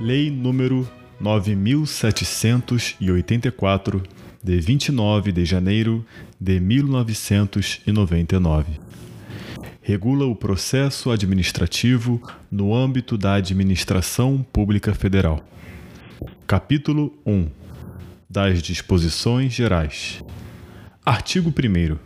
[0.00, 0.88] Lei número
[1.20, 4.02] 9784,
[4.42, 6.04] de 29 de janeiro
[6.40, 8.80] de 1999
[9.82, 15.44] regula o processo administrativo no âmbito da Administração Pública Federal.
[16.46, 17.48] Capítulo 1
[18.30, 20.22] das Disposições Gerais.
[21.04, 21.98] Artigo 1.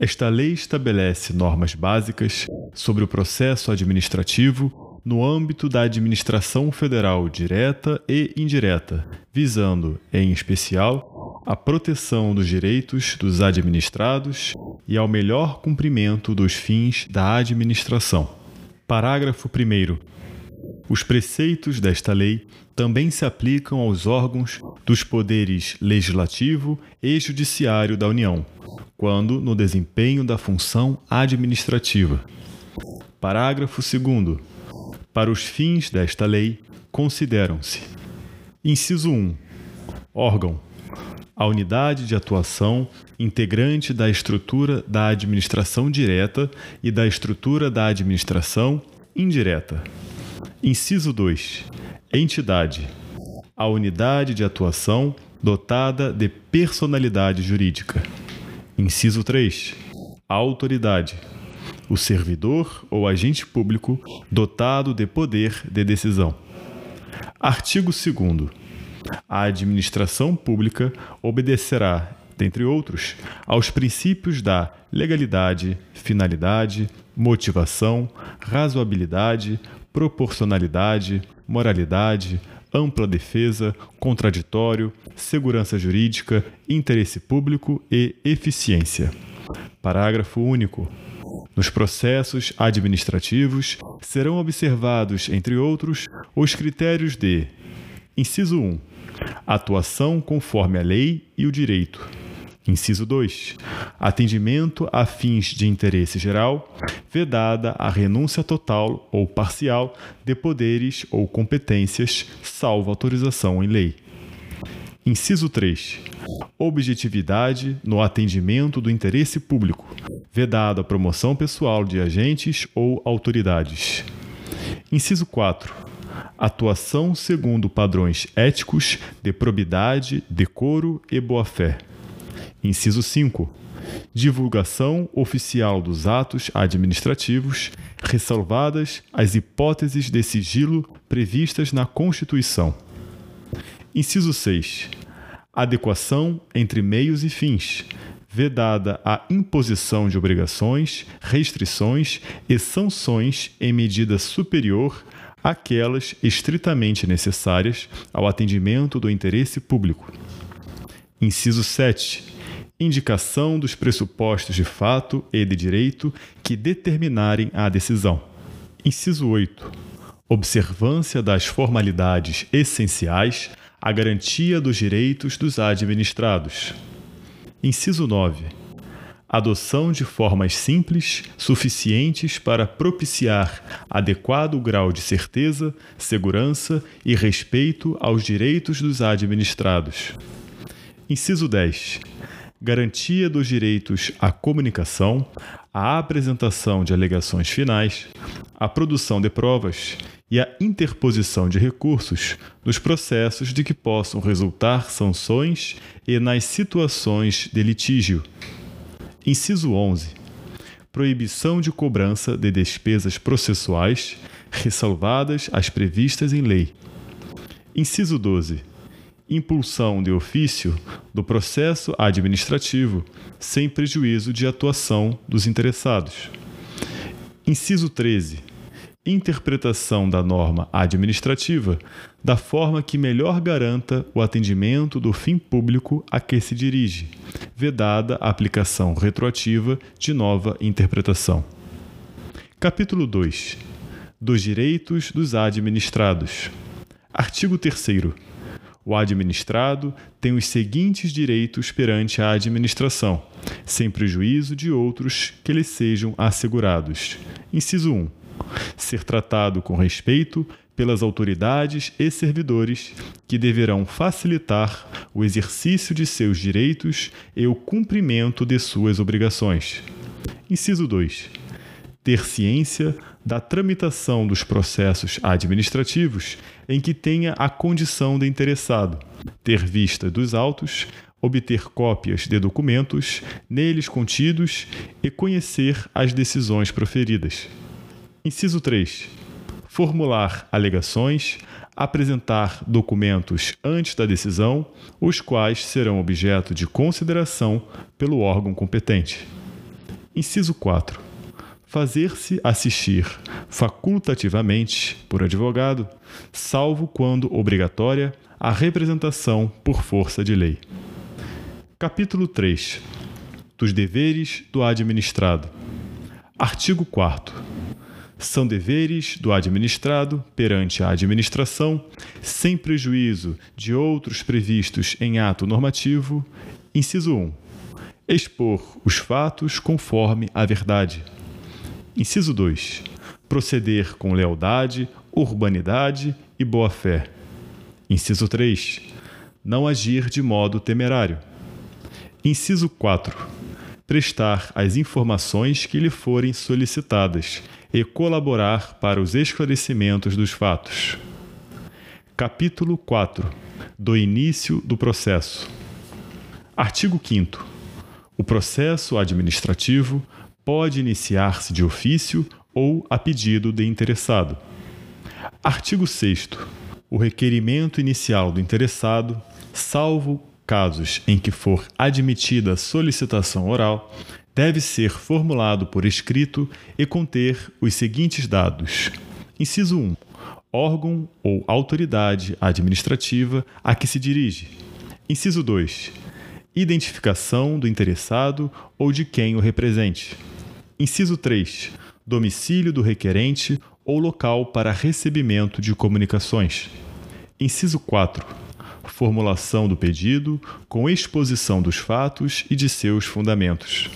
[0.00, 8.02] Esta lei estabelece normas básicas sobre o processo administrativo no âmbito da administração federal direta
[8.08, 11.15] e indireta, visando, em especial,
[11.46, 14.52] a proteção dos direitos dos administrados
[14.86, 18.28] e ao melhor cumprimento dos fins da administração.
[18.84, 19.96] Parágrafo 1.
[20.88, 28.08] Os preceitos desta lei também se aplicam aos órgãos dos poderes legislativo e judiciário da
[28.08, 28.44] União,
[28.96, 32.24] quando no desempenho da função administrativa.
[33.20, 34.38] Parágrafo 2.
[35.12, 36.58] Para os fins desta lei,
[36.90, 37.82] consideram-se:
[38.64, 39.34] Inciso 1.
[40.12, 40.65] Órgão
[41.36, 46.50] a unidade de atuação integrante da estrutura da administração direta
[46.82, 48.80] e da estrutura da administração
[49.14, 49.84] indireta.
[50.62, 51.66] Inciso 2.
[52.10, 52.88] Entidade.
[53.54, 58.02] A unidade de atuação dotada de personalidade jurídica.
[58.78, 59.74] Inciso 3.
[60.26, 61.16] autoridade.
[61.88, 64.00] O servidor ou agente público
[64.32, 66.34] dotado de poder de decisão.
[67.38, 68.65] Artigo 2
[69.28, 78.08] a administração pública obedecerá, dentre outros, aos princípios da legalidade, finalidade, motivação,
[78.40, 79.58] razoabilidade,
[79.92, 82.40] proporcionalidade, moralidade,
[82.72, 89.10] ampla defesa, contraditório, segurança jurídica, interesse público e eficiência.
[89.80, 90.90] Parágrafo único.
[91.54, 97.46] Nos processos administrativos serão observados, entre outros, os critérios de:
[98.16, 98.95] inciso 1
[99.46, 102.08] Atuação conforme a lei e o direito.
[102.66, 103.56] Inciso 2.
[103.98, 106.76] Atendimento a fins de interesse geral,
[107.10, 113.94] vedada a renúncia total ou parcial de poderes ou competências, salvo autorização em lei.
[115.04, 116.00] Inciso 3.
[116.58, 119.86] Objetividade no atendimento do interesse público,
[120.32, 124.04] vedada a promoção pessoal de agentes ou autoridades.
[124.90, 125.95] Inciso 4
[126.38, 131.78] atuação segundo padrões éticos de probidade, decoro e boa-fé.
[132.62, 133.48] Inciso 5.
[134.12, 137.70] Divulgação oficial dos atos administrativos,
[138.02, 142.74] ressalvadas as hipóteses de sigilo previstas na Constituição.
[143.94, 144.90] Inciso 6.
[145.52, 147.84] Adequação entre meios e fins,
[148.28, 155.02] vedada a imposição de obrigações, restrições e sanções em medida superior
[155.42, 160.12] aquelas estritamente necessárias ao atendimento do interesse público.
[161.20, 162.24] Inciso 7.
[162.78, 168.22] Indicação dos pressupostos de fato e de direito que determinarem a decisão.
[168.84, 169.70] Inciso 8.
[170.28, 176.74] Observância das formalidades essenciais à garantia dos direitos dos administrados.
[177.62, 178.65] Inciso 9
[179.28, 188.22] adoção de formas simples, suficientes para propiciar adequado grau de certeza, segurança e respeito aos
[188.22, 190.12] direitos dos administrados.
[191.08, 192.00] Inciso 10.
[192.60, 195.26] Garantia dos direitos à comunicação,
[195.72, 198.06] à apresentação de alegações finais,
[198.54, 199.98] à produção de provas
[200.30, 205.76] e à interposição de recursos nos processos de que possam resultar sanções
[206.06, 208.22] e nas situações de litígio.
[209.26, 210.10] Inciso 11.
[210.92, 214.16] Proibição de cobrança de despesas processuais,
[214.52, 216.72] ressalvadas as previstas em lei.
[217.74, 218.60] Inciso 12.
[219.28, 220.78] Impulsão de ofício
[221.12, 223.04] do processo administrativo,
[223.40, 226.30] sem prejuízo de atuação dos interessados.
[227.44, 228.38] Inciso 13.
[229.06, 231.78] Interpretação da norma administrativa
[232.22, 237.08] da forma que melhor garanta o atendimento do fim público a que se dirige,
[237.54, 241.44] vedada a aplicação retroativa de nova interpretação.
[242.58, 243.56] Capítulo 2
[244.20, 246.50] Dos direitos dos administrados.
[247.14, 248.12] Artigo 3.
[248.84, 253.22] O administrado tem os seguintes direitos perante a administração,
[253.64, 257.18] sem prejuízo de outros que lhe sejam assegurados.
[257.52, 258.25] Inciso 1.
[258.76, 262.92] Ser tratado com respeito pelas autoridades e servidores
[263.26, 269.82] que deverão facilitar o exercício de seus direitos e o cumprimento de suas obrigações.
[270.50, 271.30] Inciso 2.
[272.04, 272.94] Ter ciência
[273.24, 278.98] da tramitação dos processos administrativos em que tenha a condição de interessado,
[279.42, 280.86] ter vista dos autos,
[281.20, 284.68] obter cópias de documentos neles contidos
[285.02, 287.48] e conhecer as decisões proferidas.
[288.26, 289.08] Inciso 3.
[289.68, 291.38] Formular alegações,
[291.76, 294.66] apresentar documentos antes da decisão,
[295.00, 297.62] os quais serão objeto de consideração
[297.96, 299.28] pelo órgão competente.
[300.12, 301.06] Inciso 4
[301.68, 303.06] fazer-se assistir
[303.48, 305.86] facultativamente por advogado,
[306.32, 310.58] salvo quando obrigatória a representação por força de lei.
[311.78, 312.80] Capítulo 3
[313.56, 315.48] dos deveres do administrado.
[316.36, 317.55] Artigo 4
[318.18, 321.84] são deveres do administrado perante a administração,
[322.22, 326.24] sem prejuízo de outros previstos em ato normativo.
[326.74, 327.32] Inciso 1.
[328.08, 331.04] Expor os fatos conforme a verdade.
[331.96, 332.84] Inciso 2.
[333.28, 337.10] Proceder com lealdade, urbanidade e boa-fé.
[337.90, 338.80] Inciso 3.
[339.44, 341.18] Não agir de modo temerário.
[342.24, 343.16] Inciso 4.
[343.86, 347.42] Prestar as informações que lhe forem solicitadas
[347.72, 350.96] e colaborar para os esclarecimentos dos fatos.
[352.16, 353.28] Capítulo 4.
[353.78, 355.48] Do início do processo.
[356.56, 357.44] Artigo 5.
[358.16, 360.02] O processo administrativo
[360.44, 364.38] pode iniciar-se de ofício ou a pedido de interessado.
[365.42, 366.30] Artigo 6.
[366.88, 369.20] O requerimento inicial do interessado,
[369.52, 373.92] salvo casos em que for admitida solicitação oral,
[374.36, 378.90] deve ser formulado por escrito e conter os seguintes dados:
[379.40, 379.96] Inciso 1.
[380.52, 384.50] Órgão ou autoridade administrativa a que se dirige.
[385.08, 385.90] Inciso 2.
[386.54, 390.14] Identificação do interessado ou de quem o represente.
[390.78, 391.70] Inciso 3.
[392.06, 396.70] Domicílio do requerente ou local para recebimento de comunicações.
[397.40, 398.24] Inciso 4.
[398.84, 403.90] Formulação do pedido com exposição dos fatos e de seus fundamentos.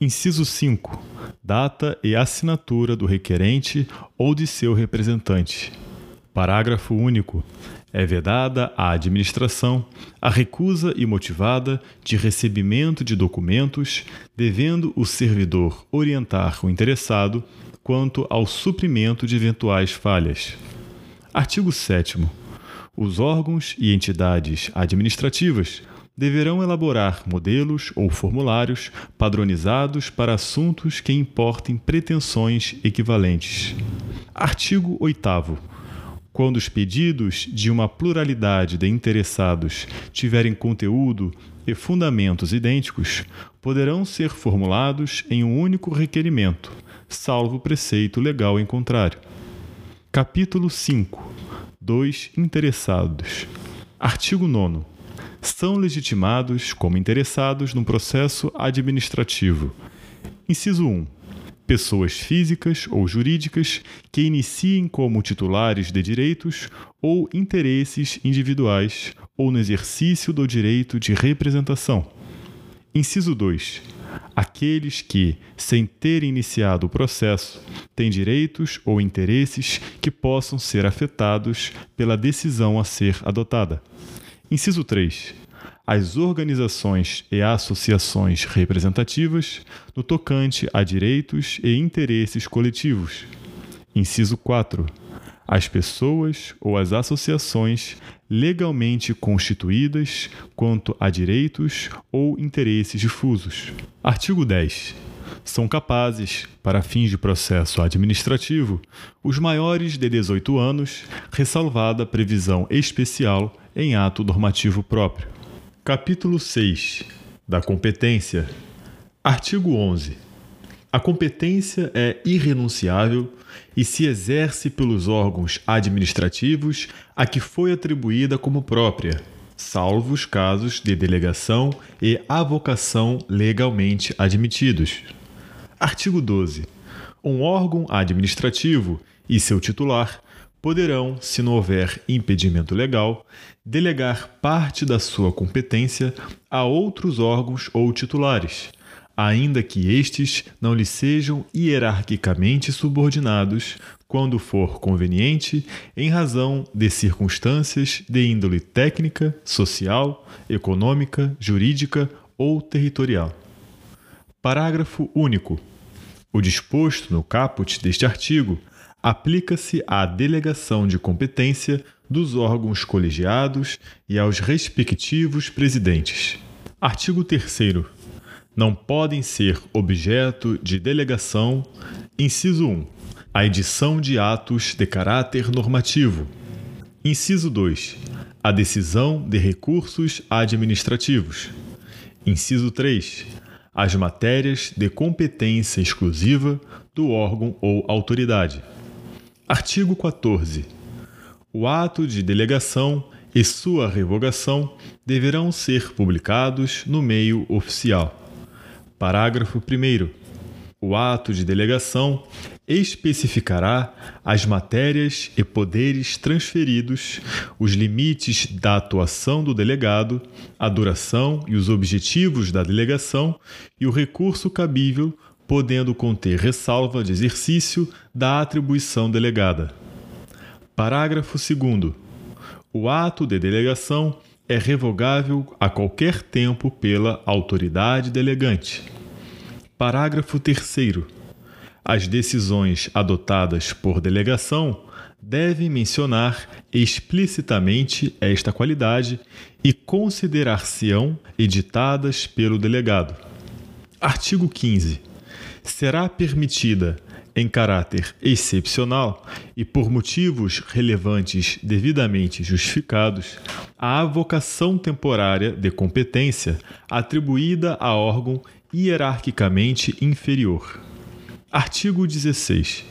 [0.00, 1.02] Inciso 5.
[1.42, 3.84] Data e assinatura do requerente
[4.16, 5.72] ou de seu representante.
[6.32, 7.42] Parágrafo único
[7.92, 9.84] é vedada à administração
[10.22, 14.04] a recusa imotivada de recebimento de documentos,
[14.36, 17.42] devendo o servidor orientar o interessado
[17.82, 20.54] quanto ao suprimento de eventuais falhas.
[21.34, 22.24] Artigo 7.
[22.96, 25.82] Os órgãos e entidades administrativas
[26.18, 33.76] deverão elaborar modelos ou formulários padronizados para assuntos que importem pretensões equivalentes.
[34.34, 35.56] Artigo 8
[36.32, 41.32] quando os pedidos de uma pluralidade de interessados tiverem conteúdo
[41.66, 43.24] e fundamentos idênticos,
[43.60, 46.72] poderão ser formulados em um único requerimento,
[47.08, 49.18] salvo preceito legal em contrário.
[50.10, 51.32] Capítulo 5.
[51.80, 53.46] Dois interessados.
[53.98, 54.97] Artigo 9.
[55.40, 59.74] São legitimados como interessados no processo administrativo.
[60.48, 61.18] Inciso 1
[61.68, 69.58] pessoas físicas ou jurídicas que iniciem como titulares de direitos ou interesses individuais ou no
[69.58, 72.10] exercício do direito de representação.
[72.94, 73.82] Inciso 2.
[74.34, 77.62] Aqueles que, sem terem iniciado o processo,
[77.94, 83.82] têm direitos ou interesses que possam ser afetados pela decisão a ser adotada.
[84.50, 85.34] Inciso 3
[85.86, 89.62] as organizações e associações representativas
[89.96, 93.24] no tocante a direitos e interesses coletivos.
[93.96, 94.84] Inciso 4.
[95.46, 97.96] As pessoas ou as associações
[98.28, 103.72] legalmente constituídas quanto a direitos ou interesses difusos.
[104.04, 104.94] Artigo 10
[105.42, 108.80] são capazes, para fins de processo administrativo,
[109.24, 115.28] os maiores de 18 anos, ressalvada previsão especial em ato normativo próprio.
[115.84, 117.04] Capítulo 6
[117.46, 118.44] da competência.
[119.22, 120.18] Artigo 11.
[120.92, 123.32] A competência é irrenunciável
[123.76, 129.22] e se exerce pelos órgãos administrativos a que foi atribuída como própria,
[129.56, 131.70] salvo os casos de delegação
[132.02, 135.04] e avocação legalmente admitidos.
[135.78, 136.66] Artigo 12.
[137.22, 140.20] Um órgão administrativo e seu titular
[140.60, 143.26] poderão, se não houver impedimento legal,
[143.64, 146.14] delegar parte da sua competência
[146.50, 148.70] a outros órgãos ou titulares
[149.18, 158.04] ainda que estes não lhe sejam hierarquicamente subordinados, quando for conveniente, em razão de circunstâncias
[158.08, 163.36] de índole técnica, social, econômica, jurídica ou territorial.
[164.40, 165.58] Parágrafo único.
[166.32, 168.56] O disposto no caput deste artigo
[169.02, 173.78] aplica-se à delegação de competência dos órgãos colegiados
[174.08, 176.38] e aos respectivos presidentes.
[176.80, 177.44] Artigo 3
[178.58, 181.64] não podem ser objeto de delegação.
[182.18, 182.86] Inciso 1.
[183.32, 186.26] A edição de atos de caráter normativo.
[187.04, 187.96] Inciso 2.
[188.42, 191.50] A decisão de recursos administrativos.
[192.26, 193.26] Inciso 3.
[193.72, 196.60] As matérias de competência exclusiva
[196.92, 198.60] do órgão ou autoridade.
[199.48, 200.66] Artigo 14.
[201.50, 203.02] O ato de delegação
[203.34, 204.76] e sua revogação
[205.06, 208.28] deverão ser publicados no meio oficial.
[208.98, 210.10] Parágrafo 1.
[210.82, 212.24] O ato de delegação
[212.66, 217.18] especificará as matérias e poderes transferidos,
[217.58, 220.20] os limites da atuação do delegado,
[220.58, 223.40] a duração e os objetivos da delegação
[223.80, 225.16] e o recurso cabível,
[225.48, 229.74] podendo conter ressalva de exercício da atribuição delegada.
[230.76, 231.94] Parágrafo 2.
[232.70, 238.82] O ato de delegação é revogável a qualquer tempo pela autoridade delegante.
[239.78, 240.98] Parágrafo 3.
[241.82, 244.84] As decisões adotadas por delegação
[245.20, 249.18] devem mencionar explicitamente esta qualidade
[249.64, 253.16] e considerar-se-ão editadas pelo delegado.
[253.98, 255.07] Artigo 15.
[255.68, 256.96] Será permitida
[257.36, 259.24] em caráter excepcional
[259.56, 263.38] e por motivos relevantes devidamente justificados,
[263.78, 266.58] a avocação temporária de competência
[266.90, 268.42] atribuída a órgão
[268.74, 270.80] hierarquicamente inferior.
[271.52, 272.84] Artigo 16.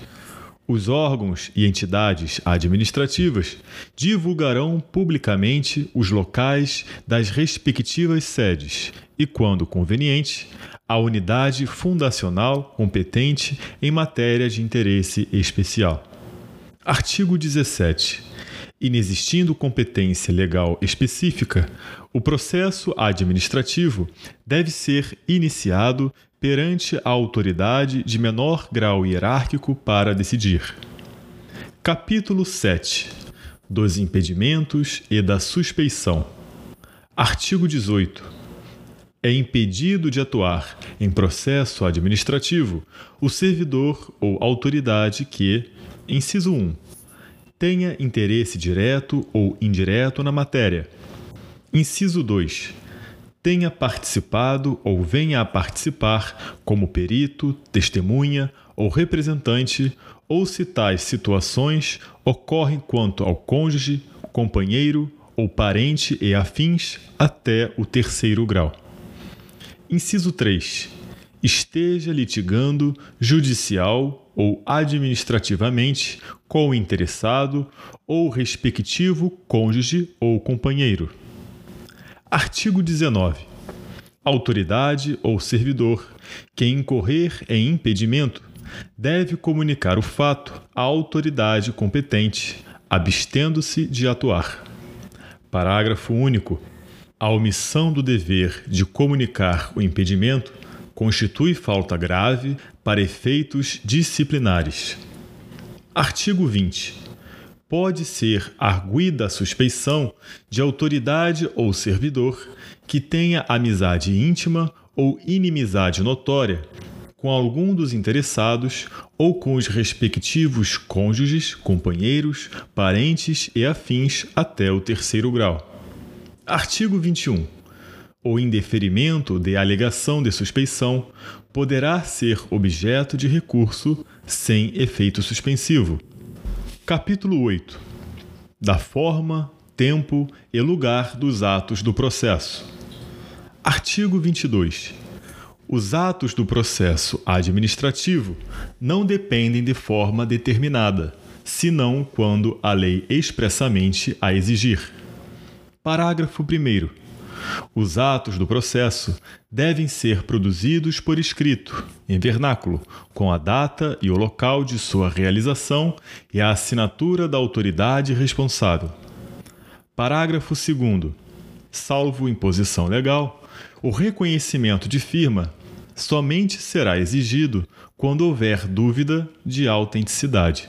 [0.66, 3.58] Os órgãos e entidades administrativas
[3.96, 10.48] divulgarão publicamente os locais das respectivas sedes e, quando conveniente,
[10.88, 16.04] a unidade fundacional competente em matéria de interesse especial.
[16.86, 18.24] Artigo 17.
[18.80, 21.70] Inexistindo competência legal específica,
[22.14, 24.08] o processo administrativo
[24.46, 30.76] deve ser iniciado perante a autoridade de menor grau hierárquico para decidir.
[31.84, 33.10] Capítulo 7
[33.70, 36.26] dos impedimentos e da suspeição.
[37.16, 38.37] Artigo 18
[39.22, 42.84] é impedido de atuar em processo administrativo
[43.20, 45.66] o servidor ou autoridade que,
[46.08, 46.74] inciso 1,
[47.58, 50.88] tenha interesse direto ou indireto na matéria.
[51.74, 52.74] Inciso 2.
[53.42, 59.98] Tenha participado ou venha a participar como perito, testemunha ou representante,
[60.28, 67.86] ou se tais situações ocorrem quanto ao cônjuge, companheiro ou parente e afins até o
[67.86, 68.87] terceiro grau.
[69.90, 70.90] Inciso 3.
[71.42, 77.66] Esteja litigando judicial ou administrativamente com o interessado
[78.06, 81.10] ou respectivo cônjuge ou companheiro.
[82.30, 83.46] Artigo 19.
[84.26, 86.06] Autoridade ou servidor
[86.54, 88.44] que incorrer em impedimento
[88.98, 94.66] deve comunicar o fato à autoridade competente, abstendo-se de atuar.
[95.50, 96.62] Parágrafo único.
[97.20, 100.54] A omissão do dever de comunicar o impedimento
[100.94, 104.96] constitui falta grave para efeitos disciplinares.
[105.96, 106.94] Artigo 20.
[107.68, 110.14] Pode ser arguida a suspeição
[110.48, 112.48] de autoridade ou servidor
[112.86, 116.62] que tenha amizade íntima ou inimizade notória
[117.16, 118.86] com algum dos interessados
[119.18, 125.77] ou com os respectivos cônjuges, companheiros, parentes e afins até o terceiro grau.
[126.48, 127.46] Artigo 21.
[128.24, 131.08] O indeferimento de alegação de suspeição
[131.52, 136.00] poderá ser objeto de recurso sem efeito suspensivo.
[136.86, 137.78] Capítulo 8.
[138.62, 142.66] Da forma, tempo e lugar dos atos do processo.
[143.62, 144.94] Artigo 22.
[145.68, 148.38] Os atos do processo administrativo
[148.80, 151.14] não dependem de forma determinada,
[151.44, 154.97] senão quando a lei expressamente a exigir.
[155.88, 156.90] Parágrafo 1.
[157.74, 159.18] Os atos do processo
[159.50, 162.82] devem ser produzidos por escrito, em vernáculo,
[163.14, 165.96] com a data e o local de sua realização
[166.34, 168.92] e a assinatura da autoridade responsável.
[169.96, 171.14] Parágrafo 2.
[171.72, 173.42] Salvo imposição legal,
[173.82, 175.54] o reconhecimento de firma
[175.96, 177.66] somente será exigido
[177.96, 180.68] quando houver dúvida de autenticidade.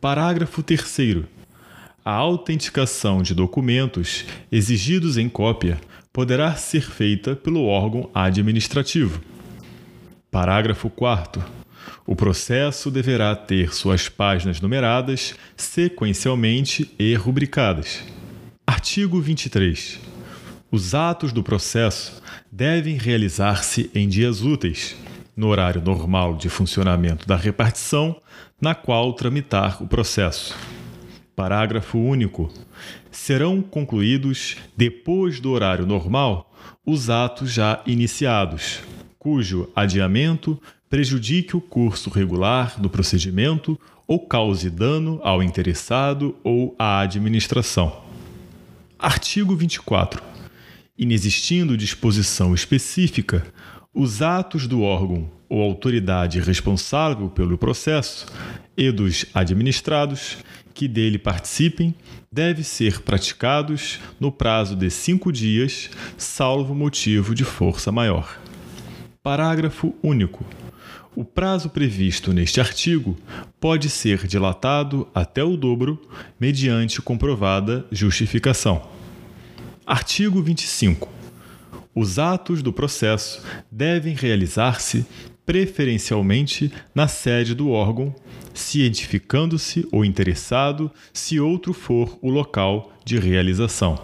[0.00, 1.26] Parágrafo 3.
[2.04, 5.80] A autenticação de documentos exigidos em cópia
[6.12, 9.20] poderá ser feita pelo órgão administrativo.
[10.28, 11.40] Parágrafo 4.
[12.04, 18.02] O processo deverá ter suas páginas numeradas sequencialmente e rubricadas.
[18.66, 20.00] Artigo 23.
[20.72, 24.96] Os atos do processo devem realizar-se em dias úteis,
[25.36, 28.20] no horário normal de funcionamento da repartição
[28.60, 30.71] na qual tramitar o processo.
[31.34, 32.52] Parágrafo único.
[33.10, 36.52] Serão concluídos, depois do horário normal,
[36.84, 38.80] os atos já iniciados,
[39.18, 47.00] cujo adiamento prejudique o curso regular do procedimento ou cause dano ao interessado ou à
[47.00, 48.02] administração.
[48.98, 50.32] Artigo 24
[50.98, 53.44] inexistindo disposição específica,
[53.94, 58.26] os atos do órgão ou autoridade responsável pelo processo
[58.76, 60.38] e dos administrados
[60.74, 61.94] que dele participem
[62.30, 68.38] devem ser praticados no prazo de cinco dias, salvo motivo de força maior.
[69.22, 70.44] Parágrafo único.
[71.14, 73.18] O prazo previsto neste artigo
[73.60, 76.00] pode ser dilatado até o dobro,
[76.40, 78.88] mediante comprovada justificação.
[79.86, 81.08] Artigo 25.
[81.94, 85.04] Os atos do processo devem realizar-se
[85.44, 88.14] preferencialmente na sede do órgão,
[88.54, 93.98] cientificando-se o interessado se outro for o local de realização.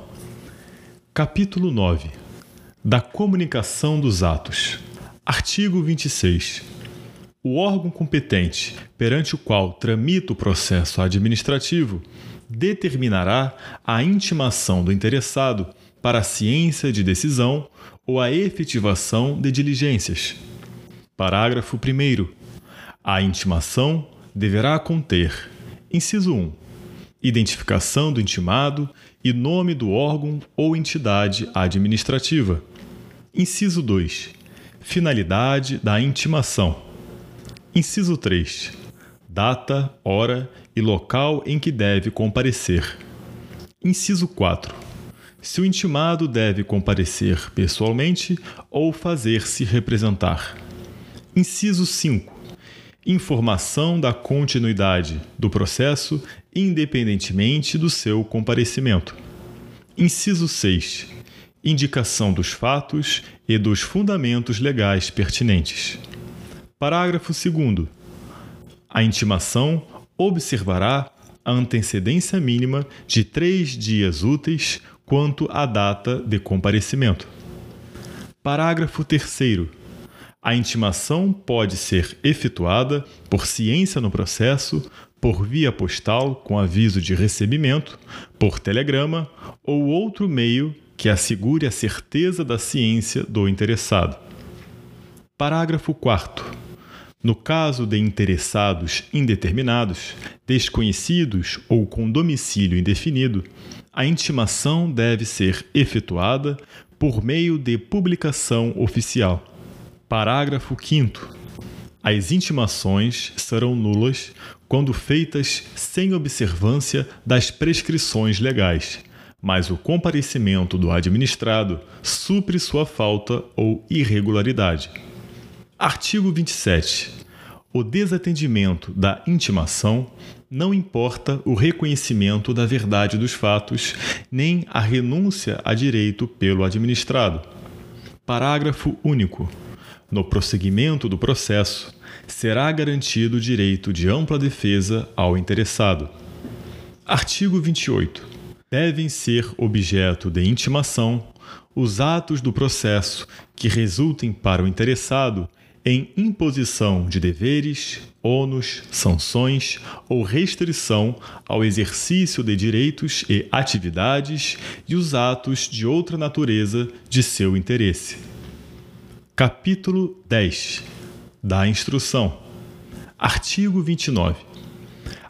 [1.14, 2.11] Capítulo 9.
[2.85, 4.79] Da comunicação dos atos.
[5.24, 6.62] Artigo 26.
[7.42, 12.03] O órgão competente perante o qual tramita o processo administrativo
[12.48, 15.66] determinará a intimação do interessado
[16.01, 17.68] para a ciência de decisão
[18.07, 20.37] ou a efetivação de diligências.
[21.18, 22.28] Parágrafo 1.
[23.02, 25.50] A intimação deverá conter:
[25.92, 26.52] inciso 1.
[27.20, 28.88] Identificação do intimado
[29.24, 32.62] e nome do órgão ou entidade administrativa.
[33.35, 34.31] Inciso 2.
[34.78, 36.85] Finalidade da intimação.
[37.74, 38.70] Inciso 3.
[39.28, 42.96] Data, hora e local em que deve comparecer.
[43.85, 44.72] Inciso 4.
[45.42, 48.38] Se o intimado deve comparecer pessoalmente
[48.70, 50.67] ou fazer-se representar.
[51.36, 52.36] Inciso 5.
[53.06, 56.22] Informação da continuidade do processo
[56.54, 59.14] independentemente do seu comparecimento.
[59.96, 61.06] Inciso 6.
[61.62, 65.98] Indicação dos fatos e dos fundamentos legais pertinentes.
[66.78, 67.86] Parágrafo 2.
[68.88, 69.82] A intimação
[70.16, 71.10] observará
[71.44, 77.28] a antecedência mínima de três dias úteis quanto à data de comparecimento.
[78.42, 79.77] Parágrafo 3.
[80.40, 84.88] A intimação pode ser efetuada por ciência no processo,
[85.20, 87.98] por via postal com aviso de recebimento,
[88.38, 89.29] por telegrama
[89.64, 94.16] ou outro meio que assegure a certeza da ciência do interessado.
[95.37, 96.44] Parágrafo 4.
[97.22, 100.14] No caso de interessados indeterminados,
[100.46, 103.42] desconhecidos ou com domicílio indefinido,
[103.92, 106.57] a intimação deve ser efetuada
[106.96, 109.58] por meio de publicação oficial.
[110.09, 111.37] Parágrafo 5.
[112.03, 114.33] As intimações serão nulas
[114.66, 119.01] quando feitas sem observância das prescrições legais,
[119.42, 124.90] mas o comparecimento do administrado supre sua falta ou irregularidade.
[125.79, 127.11] Artigo 27.
[127.71, 130.11] O desatendimento da intimação
[130.51, 133.94] não importa o reconhecimento da verdade dos fatos,
[134.33, 137.42] nem a renúncia a direito pelo administrado.
[138.25, 139.47] Parágrafo único.
[140.11, 141.94] No prosseguimento do processo,
[142.27, 146.09] será garantido o direito de ampla defesa ao interessado.
[147.05, 148.27] Artigo 28.
[148.71, 151.29] Devem ser objeto de intimação
[151.75, 155.47] os atos do processo que resultem para o interessado
[155.85, 161.16] em imposição de deveres, ônus, sanções ou restrição
[161.47, 164.57] ao exercício de direitos e atividades
[164.88, 168.38] e os atos de outra natureza de seu interesse.
[169.38, 170.83] Capítulo 10
[171.40, 172.40] da Instrução.
[173.16, 174.35] Artigo 29.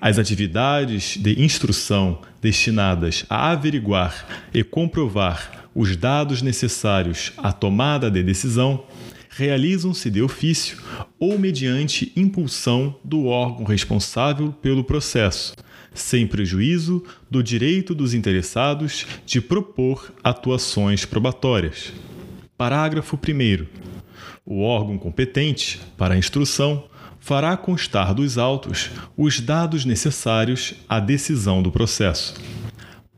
[0.01, 8.23] As atividades de instrução destinadas a averiguar e comprovar os dados necessários à tomada de
[8.23, 8.83] decisão
[9.29, 10.79] realizam-se de ofício
[11.19, 15.55] ou mediante impulsão do órgão responsável pelo processo,
[15.93, 21.93] sem prejuízo do direito dos interessados de propor atuações probatórias.
[22.57, 23.98] Parágrafo 1.
[24.51, 26.85] O órgão competente para a instrução
[27.21, 32.33] fará constar dos autos os dados necessários à decisão do processo.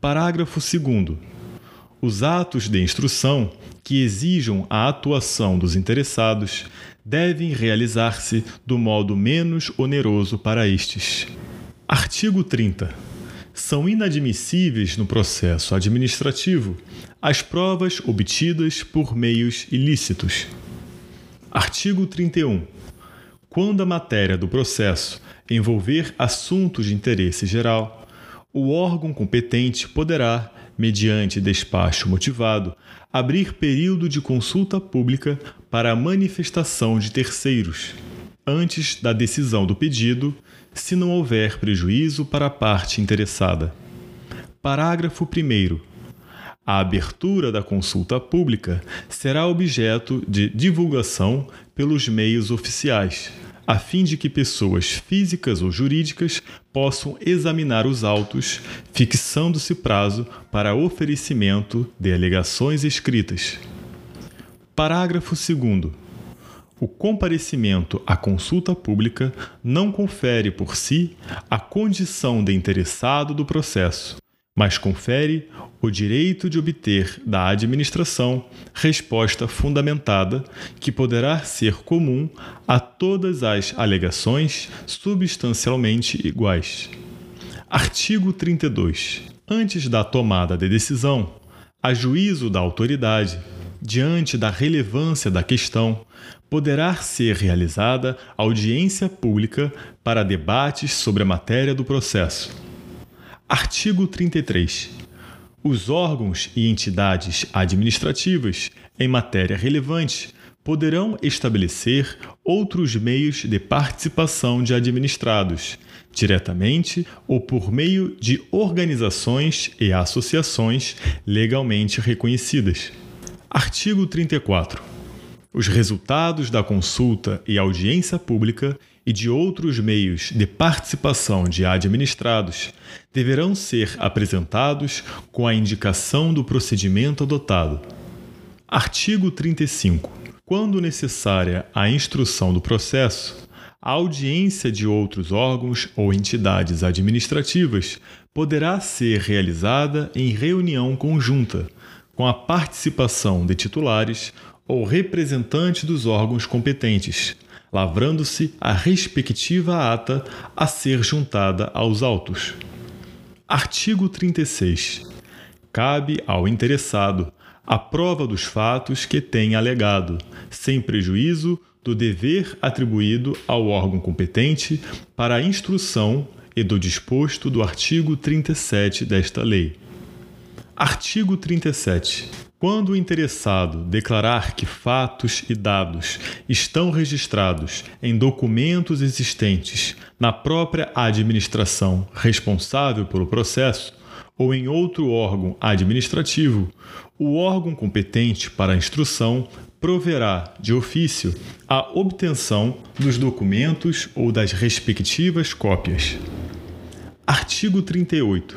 [0.01, 1.17] Parágrafo 2.
[2.01, 3.49] Os atos de instrução
[3.81, 6.65] que exijam a atuação dos interessados
[7.05, 11.27] devem realizar-se do modo menos oneroso para estes.
[11.87, 12.93] Artigo 30.
[13.53, 16.75] São inadmissíveis no processo administrativo
[17.21, 20.45] as provas obtidas por meios ilícitos.
[21.51, 22.65] Artigo 31.
[23.49, 28.07] Quando a matéria do processo envolver assuntos de interesse geral,
[28.53, 32.73] o órgão competente poderá, mediante despacho motivado,
[33.11, 35.37] abrir período de consulta pública
[35.69, 37.95] para a manifestação de terceiros,
[38.47, 40.33] antes da decisão do pedido,
[40.73, 43.75] se não houver prejuízo para a parte interessada.
[44.61, 45.90] Parágrafo 1.
[46.71, 53.29] A abertura da consulta pública será objeto de divulgação pelos meios oficiais,
[53.67, 58.61] a fim de que pessoas físicas ou jurídicas possam examinar os autos,
[58.93, 63.59] fixando-se prazo para oferecimento de alegações escritas.
[64.73, 65.91] Parágrafo 2.
[66.79, 71.17] O comparecimento à consulta pública não confere por si
[71.49, 74.21] a condição de interessado do processo,
[74.61, 75.49] mas confere
[75.81, 78.45] o direito de obter da administração
[78.75, 80.43] resposta fundamentada
[80.79, 82.29] que poderá ser comum
[82.67, 86.91] a todas as alegações substancialmente iguais.
[87.67, 89.23] Artigo 32.
[89.49, 91.33] Antes da tomada de decisão,
[91.81, 93.39] a juízo da autoridade,
[93.81, 96.05] diante da relevância da questão,
[96.47, 102.70] poderá ser realizada audiência pública para debates sobre a matéria do processo.
[103.51, 104.91] Artigo 33.
[105.61, 110.29] Os órgãos e entidades administrativas em matéria relevante
[110.63, 115.77] poderão estabelecer outros meios de participação de administrados,
[116.13, 120.95] diretamente ou por meio de organizações e associações
[121.27, 122.93] legalmente reconhecidas.
[123.49, 124.81] Artigo 34.
[125.53, 132.73] Os resultados da consulta e audiência pública e de outros meios de participação de administrados
[133.13, 137.79] deverão ser apresentados com a indicação do procedimento adotado.
[138.67, 140.11] Artigo 35.
[140.45, 143.49] Quando necessária a instrução do processo,
[143.81, 147.99] a audiência de outros órgãos ou entidades administrativas
[148.33, 151.67] poderá ser realizada em reunião conjunta,
[152.15, 154.31] com a participação de titulares
[154.67, 157.35] ou representantes dos órgãos competentes
[157.71, 160.23] lavrando-se a respectiva ata
[160.55, 162.53] a ser juntada aos autos.
[163.47, 165.09] Artigo 36.
[165.71, 167.31] Cabe ao interessado
[167.65, 170.17] a prova dos fatos que tenha alegado,
[170.49, 174.81] sem prejuízo do dever atribuído ao órgão competente
[175.15, 179.77] para a instrução e do disposto do artigo 37 desta lei.
[180.75, 182.50] Artigo 37.
[182.61, 190.91] Quando o interessado declarar que fatos e dados estão registrados em documentos existentes na própria
[190.93, 193.97] administração responsável pelo processo
[194.37, 196.71] ou em outro órgão administrativo,
[197.17, 199.47] o órgão competente para a instrução
[199.79, 201.33] proverá de ofício
[201.67, 206.15] a obtenção dos documentos ou das respectivas cópias.
[207.25, 208.55] Artigo 38.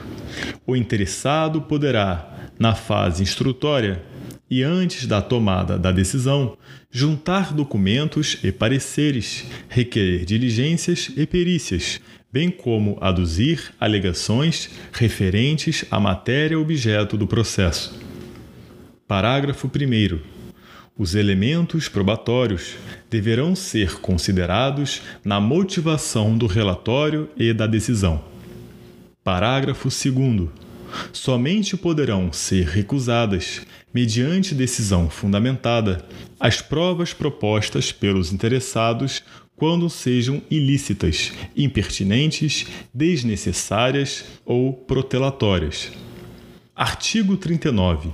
[0.67, 4.03] O interessado poderá na fase instrutória
[4.51, 6.57] e antes da tomada da decisão,
[6.91, 12.01] juntar documentos e pareceres, requerer diligências e perícias,
[12.33, 17.99] bem como aduzir alegações referentes à matéria objeto do processo.
[19.09, 20.19] Parágrafo 1.
[20.97, 22.77] Os elementos probatórios
[23.11, 28.25] deverão ser considerados na motivação do relatório e da decisão.
[29.25, 30.64] Parágrafo 2
[31.13, 36.05] somente poderão ser recusadas, mediante decisão fundamentada,
[36.39, 39.23] as provas propostas pelos interessados
[39.57, 45.93] quando sejam ilícitas, impertinentes, desnecessárias ou protelatórias.
[46.75, 48.11] Artigo 39.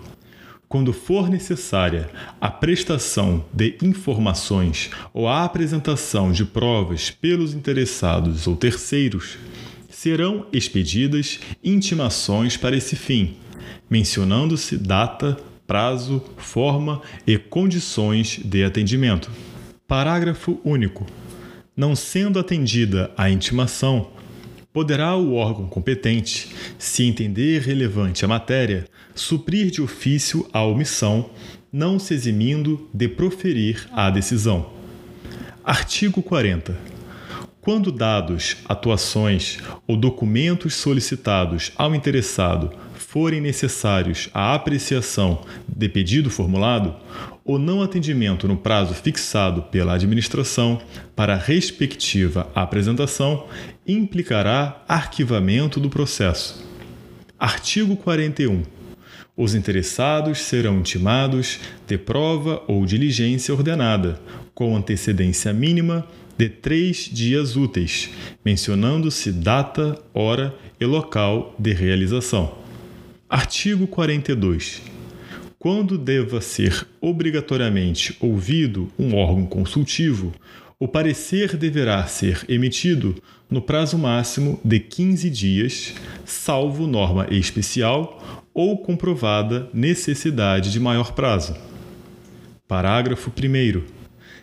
[0.69, 2.09] quando for necessária
[2.41, 9.37] a prestação de informações ou a apresentação de provas pelos interessados ou terceiros,
[10.01, 13.37] serão expedidas intimações para esse fim,
[13.91, 15.37] mencionando-se data,
[15.67, 19.31] prazo, forma e condições de atendimento.
[19.87, 21.05] Parágrafo único.
[21.77, 24.11] Não sendo atendida a intimação,
[24.73, 31.29] poderá o órgão competente, se entender relevante a matéria, suprir de ofício a omissão,
[31.71, 34.73] não se eximindo de proferir a decisão.
[35.63, 36.90] Artigo 40.
[37.61, 46.97] Quando dados, atuações ou documentos solicitados ao interessado forem necessários à apreciação de pedido formulado,
[47.45, 50.81] o não atendimento no prazo fixado pela administração
[51.15, 53.47] para a respectiva apresentação
[53.87, 56.67] implicará arquivamento do processo.
[57.39, 58.63] Artigo 41.
[59.37, 64.19] Os interessados serão intimados de prova ou diligência ordenada,
[64.55, 66.07] com antecedência mínima
[66.41, 68.09] de três dias úteis,
[68.43, 72.55] mencionando-se data, hora e local de realização.
[73.29, 74.81] Artigo 42.
[75.59, 80.33] Quando deva ser obrigatoriamente ouvido um órgão consultivo,
[80.79, 85.93] o parecer deverá ser emitido no prazo máximo de 15 dias,
[86.25, 91.55] salvo norma especial ou comprovada necessidade de maior prazo.
[92.67, 94.00] Parágrafo 1.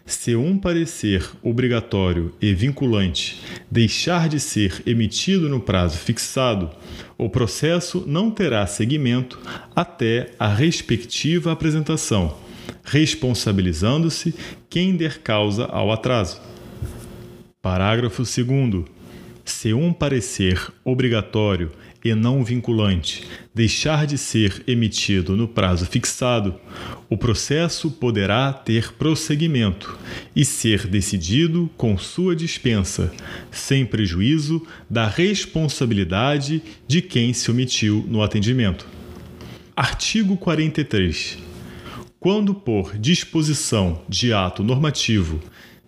[0.07, 6.69] Se um parecer obrigatório e vinculante deixar de ser emitido no prazo fixado,
[7.17, 9.37] o processo não terá seguimento
[9.75, 12.37] até a respectiva apresentação,
[12.85, 14.33] responsabilizando-se
[14.69, 16.39] quem der causa ao atraso.
[17.61, 18.85] Parágrafo 2.
[19.43, 21.69] Se um parecer obrigatório
[22.09, 23.23] e não vinculante
[23.57, 26.55] deixar de ser emitido no prazo fixado,
[27.09, 29.97] o processo poderá ter prosseguimento
[30.35, 33.11] e ser decidido com sua dispensa,
[33.49, 38.85] sem prejuízo da responsabilidade de quem se omitiu no atendimento.
[39.75, 41.39] Artigo 43.
[42.19, 45.39] Quando por disposição de ato normativo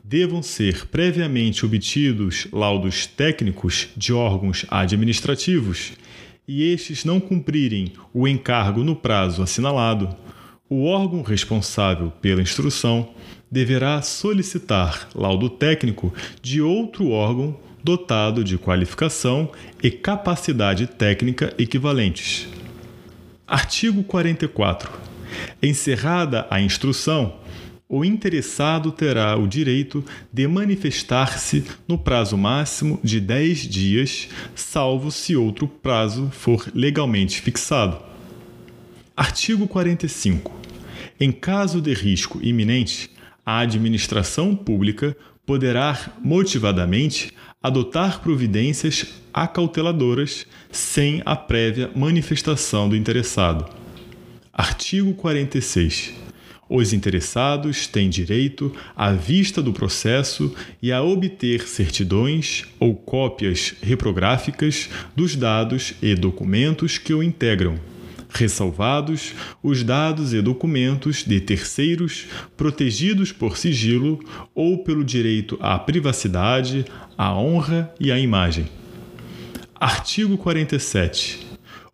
[0.03, 5.91] devam ser previamente obtidos laudos técnicos de órgãos administrativos
[6.49, 10.09] e estes não cumprirem o encargo no prazo assinalado,
[10.67, 13.11] o órgão responsável pela instrução
[13.51, 19.51] deverá solicitar laudo técnico de outro órgão dotado de qualificação
[19.83, 22.47] e capacidade técnica equivalentes.
[23.47, 24.91] Artigo 44.
[25.61, 27.35] Encerrada a instrução,
[27.91, 35.35] o interessado terá o direito de manifestar-se no prazo máximo de 10 dias, salvo se
[35.35, 37.99] outro prazo for legalmente fixado.
[39.17, 40.51] Artigo 45.
[41.19, 43.09] Em caso de risco iminente,
[43.43, 53.65] a administração pública poderá motivadamente adotar providências acauteladoras sem a prévia manifestação do interessado.
[54.53, 56.28] Artigo 46
[56.69, 64.87] os interessados têm direito à vista do processo e a obter certidões ou cópias reprográficas
[65.15, 67.79] dos dados e documentos que o integram,
[68.29, 74.19] ressalvados os dados e documentos de terceiros protegidos por sigilo
[74.53, 76.85] ou pelo direito à privacidade,
[77.17, 78.67] à honra e à imagem.
[79.73, 81.47] Artigo 47.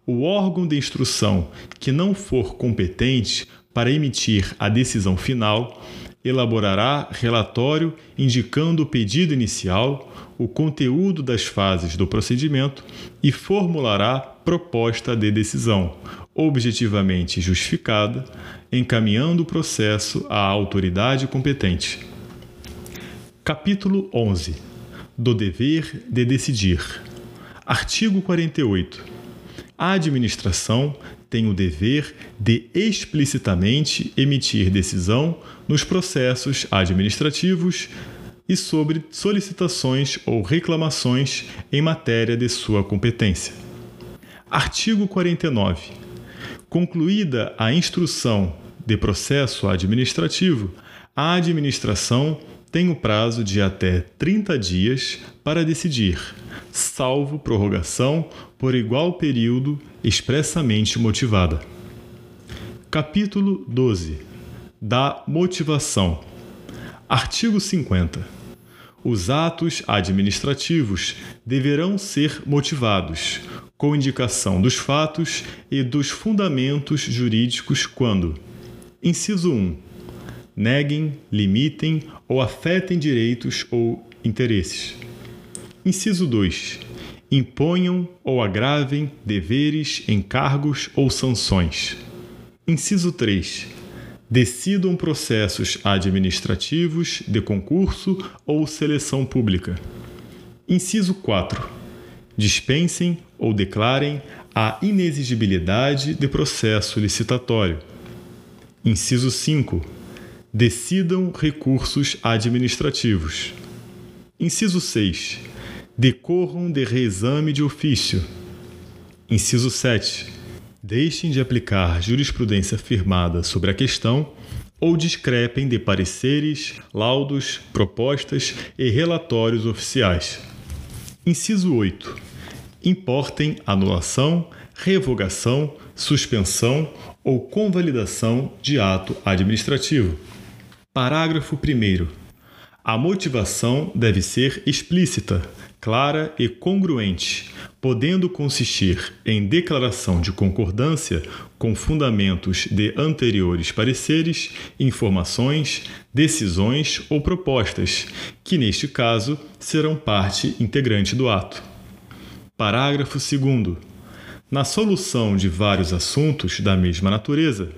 [0.05, 5.83] O órgão de instrução que não for competente para emitir a decisão final,
[6.23, 12.85] elaborará relatório indicando o pedido inicial, o conteúdo das fases do procedimento
[13.21, 15.97] e formulará proposta de decisão,
[16.33, 18.23] objetivamente justificada,
[18.71, 21.99] encaminhando o processo à autoridade competente.
[23.43, 24.55] Capítulo 11
[25.17, 26.79] do dever de decidir.
[27.65, 29.03] Artigo 48.
[29.77, 30.95] A administração
[31.29, 37.89] tem o dever de explicitamente emitir decisão nos processos administrativos
[38.47, 43.53] e sobre solicitações ou reclamações em matéria de sua competência.
[44.49, 45.91] Artigo 49.
[46.69, 50.71] Concluída a instrução de processo administrativo,
[51.15, 52.39] a administração
[52.75, 56.19] tem o prazo de até 30 dias para decidir,
[56.73, 61.61] salvo prorrogação por igual período expressamente motivada.
[62.91, 64.17] Capítulo 12
[64.81, 66.19] da motivação.
[67.07, 68.27] Artigo 50.
[69.01, 73.39] Os atos administrativos deverão ser motivados,
[73.77, 78.35] com indicação dos fatos e dos fundamentos jurídicos quando:
[79.01, 79.84] inciso 1.
[80.55, 84.95] Neguem, limitem ou afetem direitos ou interesses.
[85.85, 86.79] Inciso 2.
[87.31, 91.97] Imponham ou agravem deveres, encargos ou sanções.
[92.67, 93.75] Inciso 3
[94.29, 99.75] decidam processos administrativos de concurso ou seleção pública.
[100.67, 101.69] Inciso 4.
[102.35, 104.21] Dispensem ou declarem
[104.53, 107.79] a inexigibilidade de processo licitatório.
[108.83, 109.85] Inciso 5.
[110.57, 113.53] Decidam recursos administrativos.
[114.39, 115.39] Inciso 6.
[115.97, 118.23] Decorram de reexame de ofício.
[119.29, 120.27] Inciso 7
[120.81, 124.31] deixem de aplicar jurisprudência firmada sobre a questão
[124.79, 130.39] ou discrepem de pareceres, laudos, propostas e relatórios oficiais.
[131.25, 132.15] Inciso 8.
[132.81, 136.93] Importem anulação, revogação, suspensão
[137.25, 140.17] ou convalidação de ato administrativo.
[140.95, 142.07] Parágrafo 1.
[142.81, 145.41] A motivação deve ser explícita,
[145.81, 151.21] clara e congruente, podendo consistir em declaração de concordância
[151.59, 158.07] com fundamentos de anteriores pareceres, informações, decisões ou propostas,
[158.41, 161.61] que neste caso serão parte integrante do ato.
[162.55, 163.75] Parágrafo 2.
[164.49, 167.69] Na solução de vários assuntos da mesma natureza,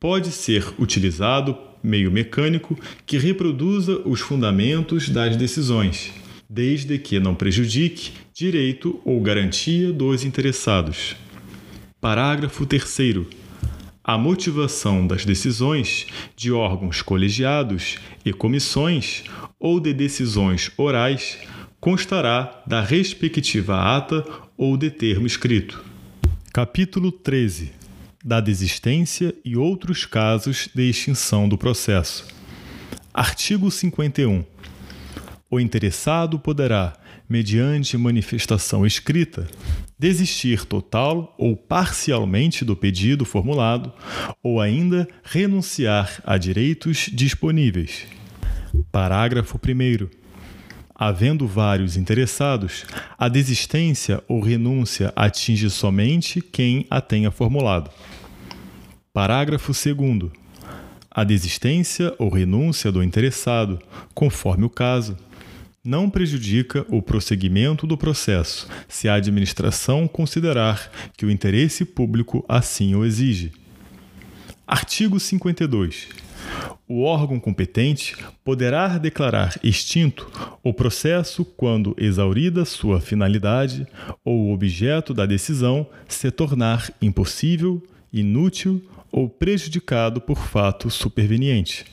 [0.00, 6.12] pode ser utilizado meio mecânico que reproduza os fundamentos das decisões
[6.48, 11.14] desde que não prejudique direito ou garantia dos interessados.
[12.00, 13.26] Parágrafo 3.
[14.02, 19.24] A motivação das decisões de órgãos colegiados e comissões
[19.60, 21.38] ou de decisões orais
[21.78, 24.24] constará da respectiva ata
[24.56, 25.84] ou de termo escrito.
[26.52, 27.77] Capítulo 13
[28.24, 32.26] da desistência e outros casos de extinção do processo.
[33.12, 34.44] Artigo 51
[35.50, 36.92] o interessado poderá,
[37.26, 39.48] mediante manifestação escrita,
[39.98, 43.90] desistir total ou parcialmente do pedido formulado
[44.42, 48.06] ou ainda renunciar a direitos disponíveis.
[48.92, 50.17] Parágrafo 1.
[51.00, 52.84] Havendo vários interessados,
[53.16, 57.88] a desistência ou renúncia atinge somente quem a tenha formulado.
[59.12, 60.32] Parágrafo 2.
[61.08, 63.78] A desistência ou renúncia do interessado,
[64.12, 65.16] conforme o caso,
[65.84, 72.96] não prejudica o prosseguimento do processo, se a administração considerar que o interesse público assim
[72.96, 73.52] o exige.
[74.66, 76.27] Artigo 52.
[76.86, 80.30] O órgão competente poderá declarar extinto
[80.62, 83.86] o processo quando exaurida sua finalidade
[84.24, 87.82] ou o objeto da decisão se tornar impossível,
[88.12, 88.82] inútil
[89.12, 91.84] ou prejudicado por fato superveniente.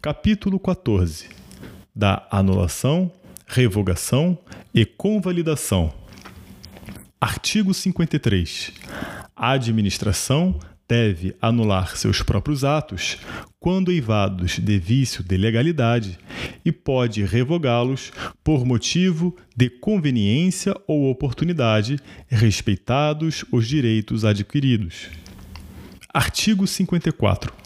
[0.00, 1.28] Capítulo 14
[1.94, 3.12] da anulação,
[3.46, 4.38] revogação
[4.72, 5.92] e convalidação.
[7.20, 8.72] Artigo 53.
[9.36, 10.58] A administração
[10.90, 13.16] deve anular seus próprios atos
[13.60, 16.18] quando eivados de vício de legalidade
[16.64, 18.10] e pode revogá-los
[18.42, 25.06] por motivo de conveniência ou oportunidade, respeitados os direitos adquiridos.
[26.12, 27.60] Artigo 54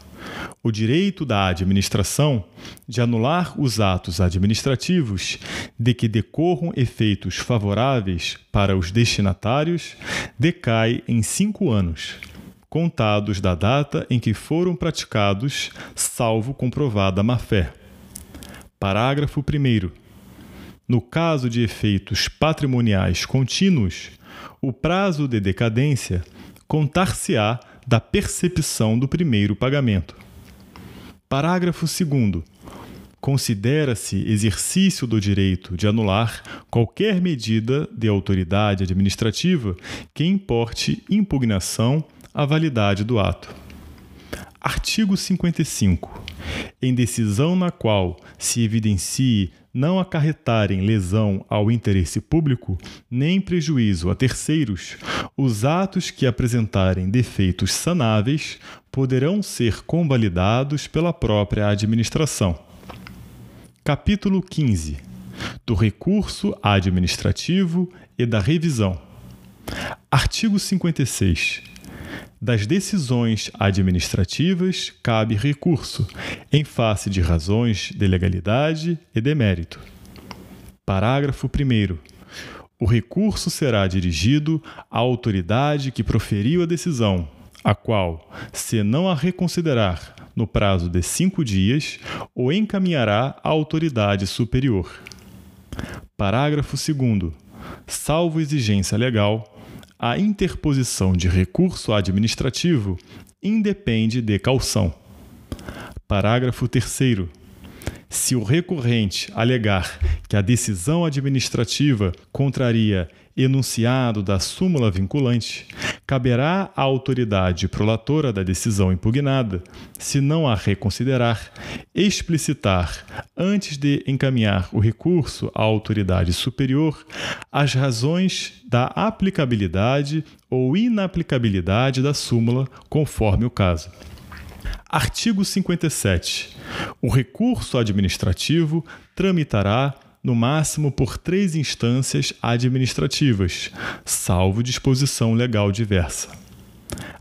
[0.63, 2.45] o direito da administração
[2.89, 5.39] de anular os atos administrativos
[5.79, 9.95] de que decorram efeitos favoráveis para os destinatários
[10.39, 12.15] decai em cinco anos,
[12.75, 17.73] contados da data em que foram praticados, salvo comprovada má-fé.
[18.81, 19.91] Parágrafo 1.
[20.89, 24.11] No caso de efeitos patrimoniais contínuos,
[24.61, 26.25] o prazo de decadência
[26.67, 30.17] contar-se-á da percepção do primeiro pagamento.
[31.29, 32.43] Parágrafo 2.
[33.21, 39.77] Considera-se exercício do direito de anular qualquer medida de autoridade administrativa
[40.13, 42.05] que importe impugnação
[42.35, 43.55] à validade do ato.
[44.61, 46.25] Artigo 55.
[46.83, 52.77] Em decisão na qual se evidencie não acarretarem lesão ao interesse público,
[53.11, 54.97] nem prejuízo a terceiros,
[55.37, 58.59] os atos que apresentarem defeitos sanáveis
[58.91, 62.59] poderão ser convalidados pela própria administração.
[63.85, 64.97] Capítulo 15
[65.67, 69.01] do recurso administrativo e da revisão.
[70.11, 71.74] Artigo 56.
[72.45, 76.07] Das decisões administrativas cabe recurso,
[76.53, 79.81] em face de razões de legalidade e demérito.
[80.85, 81.97] Parágrafo 1.
[82.79, 87.27] O recurso será dirigido à autoridade que proferiu a decisão,
[87.65, 91.99] a qual, se não a reconsiderar no prazo de cinco dias,
[92.35, 94.93] o encaminhará à autoridade superior.
[96.15, 97.33] Parágrafo 2.
[97.87, 99.54] Salvo exigência legal,
[100.07, 102.99] a interposição de recurso administrativo
[103.43, 104.95] independe de caução.
[106.07, 107.27] Parágrafo 3.
[108.11, 109.99] Se o recorrente alegar
[110.29, 115.67] que a decisão administrativa contraria enunciado da súmula vinculante,
[116.07, 119.63] caberá à autoridade prolatora da decisão impugnada,
[119.99, 121.51] se não a reconsiderar,
[121.95, 123.05] explicitar,
[123.37, 127.05] antes de encaminhar o recurso à autoridade superior,
[127.51, 133.91] as razões da aplicabilidade ou inaplicabilidade da súmula, conforme o caso.
[134.89, 136.57] Artigo 57.
[137.03, 138.85] O recurso administrativo
[139.17, 139.95] tramitará
[140.25, 143.71] no máximo por três instâncias administrativas,
[144.07, 146.31] salvo disposição legal diversa.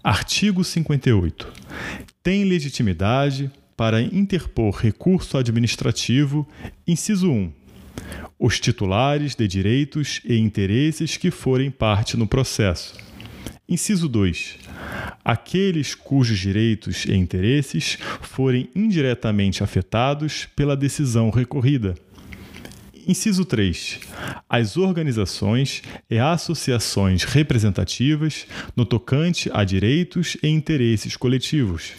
[0.02, 1.52] Artigo 58.
[2.24, 6.48] Tem legitimidade para interpor recurso administrativo,
[6.88, 7.52] inciso 1.
[8.40, 12.96] Os titulares de direitos e interesses que forem parte no processo.
[13.68, 14.64] Inciso 2
[15.24, 21.96] aqueles cujos direitos e interesses forem indiretamente afetados pela decisão recorrida.
[23.08, 24.00] Inciso 3.
[24.50, 28.46] As organizações e associações representativas
[28.76, 31.92] no tocante a direitos e interesses coletivos.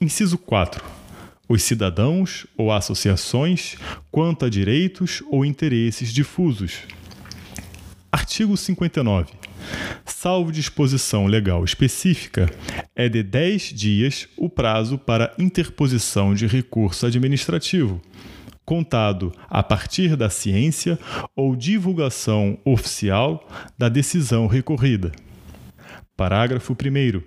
[0.00, 0.84] Inciso 4.
[1.48, 3.76] Os cidadãos ou associações
[4.10, 6.80] quanto a direitos ou interesses difusos.
[8.12, 9.38] Artigo 59
[10.04, 12.50] salvo disposição legal específica,
[12.96, 18.00] é de 10 dias o prazo para interposição de recurso administrativo,
[18.68, 20.98] contado a partir da ciência
[21.34, 23.48] ou divulgação oficial
[23.78, 25.10] da decisão recorrida.
[26.14, 27.22] Parágrafo 1.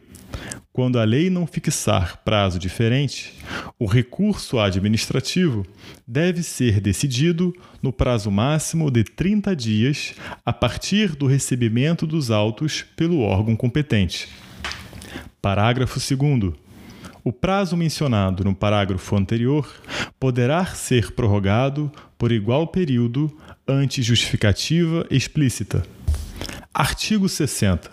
[0.71, 3.33] Quando a lei não fixar prazo diferente,
[3.79, 5.65] o recurso administrativo
[6.07, 10.13] deve ser decidido no prazo máximo de 30 dias
[10.45, 14.29] a partir do recebimento dos autos pelo órgão competente.
[15.41, 16.53] Parágrafo 2.
[17.23, 19.71] O prazo mencionado no parágrafo anterior
[20.19, 23.35] poderá ser prorrogado por igual período
[23.67, 25.83] ante justificativa explícita.
[26.73, 27.91] Artigo 60.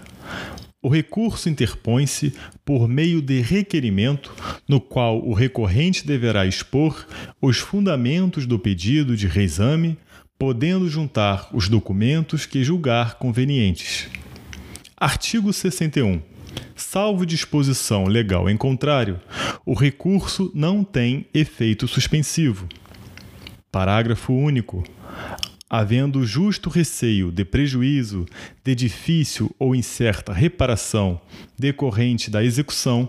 [0.80, 2.32] O recurso interpõe-se
[2.64, 4.32] por meio de requerimento,
[4.66, 7.06] no qual o recorrente deverá expor
[7.40, 9.98] os fundamentos do pedido de reexame,
[10.38, 14.08] podendo juntar os documentos que julgar convenientes.
[14.96, 16.27] Artigo 61.
[16.78, 19.20] Salvo disposição legal em contrário,
[19.66, 22.68] o recurso não tem efeito suspensivo.
[23.70, 24.84] Parágrafo único
[25.68, 28.24] havendo justo receio de prejuízo,
[28.64, 31.20] de difícil ou incerta reparação
[31.58, 33.08] decorrente da execução,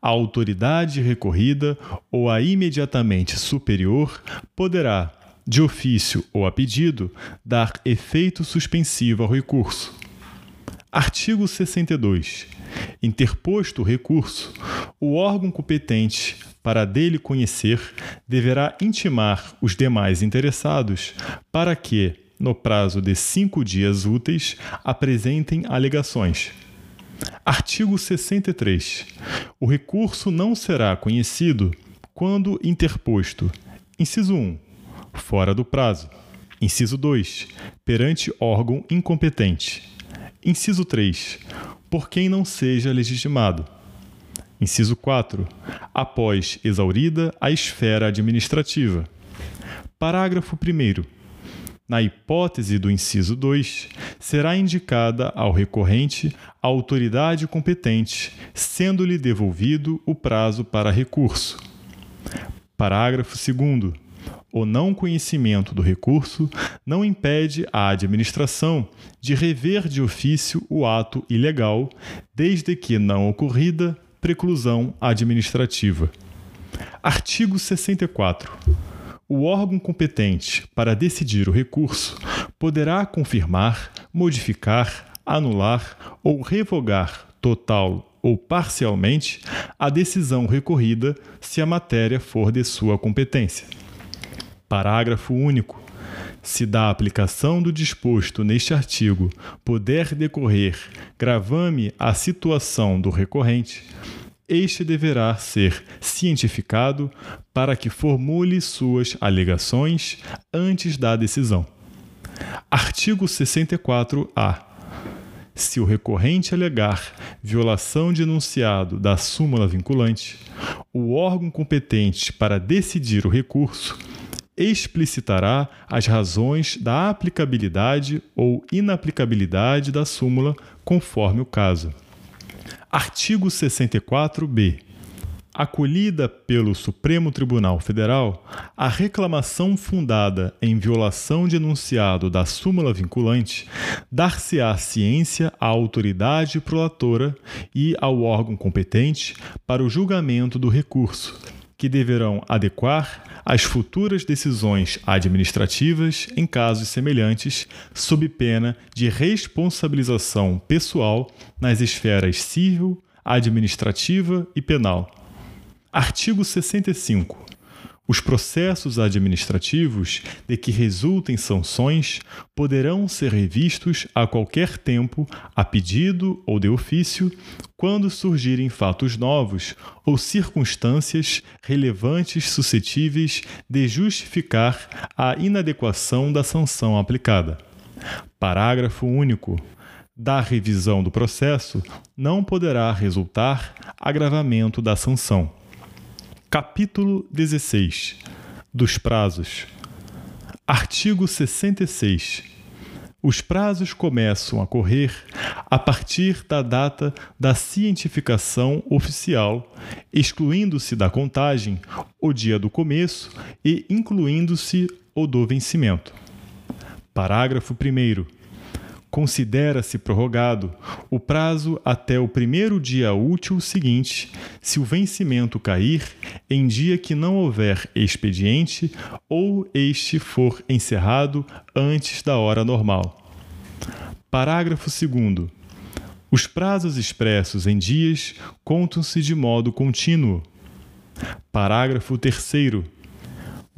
[0.00, 1.76] a autoridade recorrida
[2.10, 4.22] ou a imediatamente superior
[4.56, 5.12] poderá,
[5.46, 7.10] de ofício ou a pedido,
[7.44, 9.94] dar efeito suspensivo ao recurso.
[10.90, 12.57] Artigo 62.
[13.02, 14.52] Interposto o recurso,
[15.00, 17.80] o órgão competente para dele conhecer,
[18.26, 21.14] deverá intimar os demais interessados
[21.50, 26.52] para que, no prazo de cinco dias úteis, apresentem alegações.
[27.44, 29.06] Artigo 63.
[29.58, 31.72] O recurso não será conhecido
[32.12, 33.50] quando interposto.
[33.98, 34.58] Inciso 1.
[35.14, 36.08] Fora do prazo.
[36.60, 37.48] Inciso 2.
[37.84, 39.88] Perante órgão incompetente.
[40.44, 41.38] Inciso 3.
[41.90, 43.64] Por quem não seja legitimado.
[44.60, 45.48] Inciso 4.
[45.94, 49.04] Após exaurida a esfera administrativa.
[49.98, 51.02] Parágrafo 1.
[51.88, 53.88] Na hipótese do inciso 2,
[54.20, 61.56] será indicada ao recorrente a autoridade competente, sendo-lhe devolvido o prazo para recurso.
[62.76, 64.07] Parágrafo 2.
[64.50, 66.48] O não conhecimento do recurso
[66.84, 68.88] não impede a administração
[69.20, 71.90] de rever de ofício o ato ilegal,
[72.34, 76.10] desde que não ocorrida preclusão administrativa.
[77.02, 78.50] Artigo 64.
[79.28, 82.16] O órgão competente para decidir o recurso
[82.58, 89.42] poderá confirmar, modificar, anular ou revogar total ou parcialmente
[89.78, 93.77] a decisão recorrida se a matéria for de sua competência.
[94.68, 95.82] Parágrafo único.
[96.42, 99.30] Se da aplicação do disposto neste artigo
[99.64, 100.78] puder decorrer
[101.18, 103.82] gravame a situação do recorrente,
[104.48, 107.10] este deverá ser cientificado
[107.52, 110.18] para que formule suas alegações
[110.52, 111.66] antes da decisão.
[112.70, 114.64] Artigo 64-A.
[115.54, 117.12] Se o recorrente alegar
[117.42, 120.38] violação de enunciado da súmula vinculante,
[120.92, 123.98] o órgão competente para decidir o recurso
[124.58, 131.94] explicitará as razões da aplicabilidade ou inaplicabilidade da súmula, conforme o caso.
[132.90, 134.80] Artigo 64b.
[135.54, 138.46] Acolhida pelo Supremo Tribunal Federal,
[138.76, 143.66] a reclamação fundada em violação de enunciado da súmula vinculante
[144.10, 147.36] dar-se-á ciência à autoridade prolatora
[147.74, 149.34] e ao órgão competente
[149.66, 151.36] para o julgamento do recurso,
[151.78, 161.30] que deverão adequar as futuras decisões administrativas em casos semelhantes, sob pena de responsabilização pessoal
[161.60, 165.08] nas esferas civil, administrativa e penal.
[165.92, 167.57] Artigo 65.
[168.10, 172.20] Os processos administrativos de que resultem sanções
[172.56, 177.30] poderão ser revistos a qualquer tempo, a pedido ou de ofício,
[177.76, 187.58] quando surgirem fatos novos ou circunstâncias relevantes suscetíveis de justificar a inadequação da sanção aplicada.
[188.40, 189.60] Parágrafo único.
[190.16, 191.80] Da revisão do processo
[192.16, 195.57] não poderá resultar agravamento da sanção.
[196.50, 198.16] Capítulo 16
[198.72, 199.66] dos prazos.
[200.66, 202.42] Artigo 66.
[203.22, 205.12] Os prazos começam a correr
[205.66, 209.74] a partir da data da cientificação oficial,
[210.10, 211.78] excluindo-se da contagem
[212.18, 213.30] o dia do começo
[213.62, 216.14] e incluindo-se o do vencimento.
[217.12, 218.37] Parágrafo 1
[219.10, 220.72] considera-se prorrogado
[221.10, 226.02] o prazo até o primeiro dia útil seguinte, se o vencimento cair
[226.48, 228.92] em dia que não houver expediente
[229.28, 231.44] ou este for encerrado
[231.74, 233.32] antes da hora normal.
[234.30, 235.48] Parágrafo 2.
[236.30, 240.42] Os prazos expressos em dias contam-se de modo contínuo.
[241.50, 242.97] Parágrafo 3.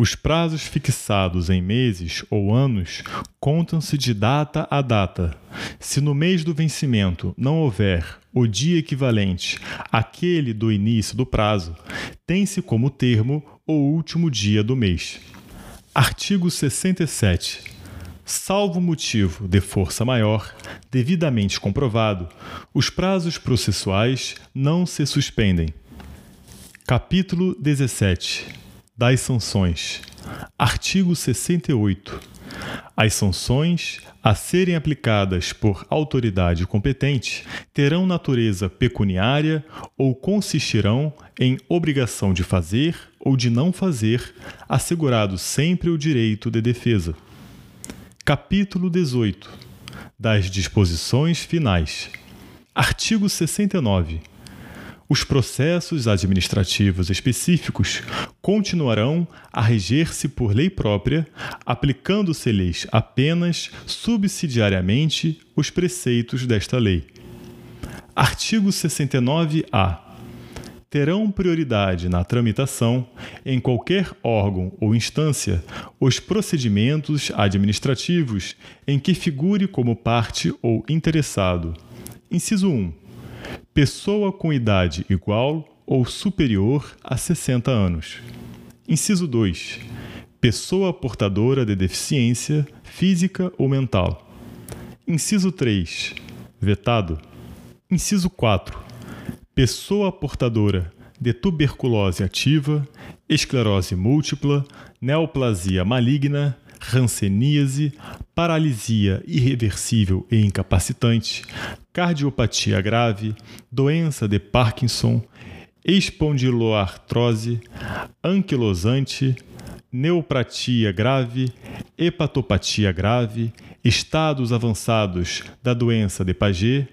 [0.01, 3.03] Os prazos fixados em meses ou anos
[3.38, 5.36] contam-se de data a data.
[5.78, 9.59] Se no mês do vencimento não houver o dia equivalente
[9.92, 11.76] àquele do início do prazo,
[12.26, 15.20] tem-se como termo o último dia do mês.
[15.94, 17.64] Artigo 67.
[18.24, 20.51] Salvo motivo de força maior,
[20.90, 22.26] devidamente comprovado,
[22.72, 25.68] os prazos processuais não se suspendem.
[26.86, 28.70] Capítulo 17
[29.01, 30.03] das sanções.
[30.59, 32.20] Artigo 68.
[32.94, 39.64] As sanções a serem aplicadas por autoridade competente terão natureza pecuniária
[39.96, 44.34] ou consistirão em obrigação de fazer ou de não fazer,
[44.68, 47.14] assegurado sempre o direito de defesa.
[48.22, 49.51] Capítulo 18.
[50.18, 52.11] Das disposições finais.
[52.74, 54.28] Artigo 69
[55.11, 58.00] os processos administrativos específicos
[58.40, 61.26] continuarão a reger-se por lei própria,
[61.66, 67.08] aplicando-se-lhes apenas subsidiariamente os preceitos desta lei.
[68.14, 70.06] Artigo 69-A.
[70.88, 73.04] Terão prioridade na tramitação,
[73.44, 75.64] em qualquer órgão ou instância,
[75.98, 78.54] os procedimentos administrativos
[78.86, 81.74] em que figure como parte ou interessado.
[82.30, 82.99] Inciso 1
[83.73, 88.18] pessoa com idade igual ou superior a 60 anos.
[88.89, 89.81] Inciso 2.
[90.41, 94.29] Pessoa portadora de deficiência física ou mental.
[95.07, 96.14] Inciso 3.
[96.61, 97.21] Vetado.
[97.91, 98.79] Inciso 4.
[99.55, 102.87] Pessoa portadora de tuberculose ativa,
[103.29, 104.64] esclerose múltipla,
[105.01, 107.93] neoplasia maligna, ranceníase,
[108.35, 111.45] paralisia irreversível e incapacitante,
[111.93, 113.35] cardiopatia grave,
[113.70, 115.22] doença de Parkinson,
[115.85, 117.61] espondiloartrose,
[118.24, 119.37] anquilosante,
[119.93, 121.53] neopratia grave,
[121.99, 123.53] hepatopatia grave,
[123.83, 126.89] estados avançados da doença de Paget,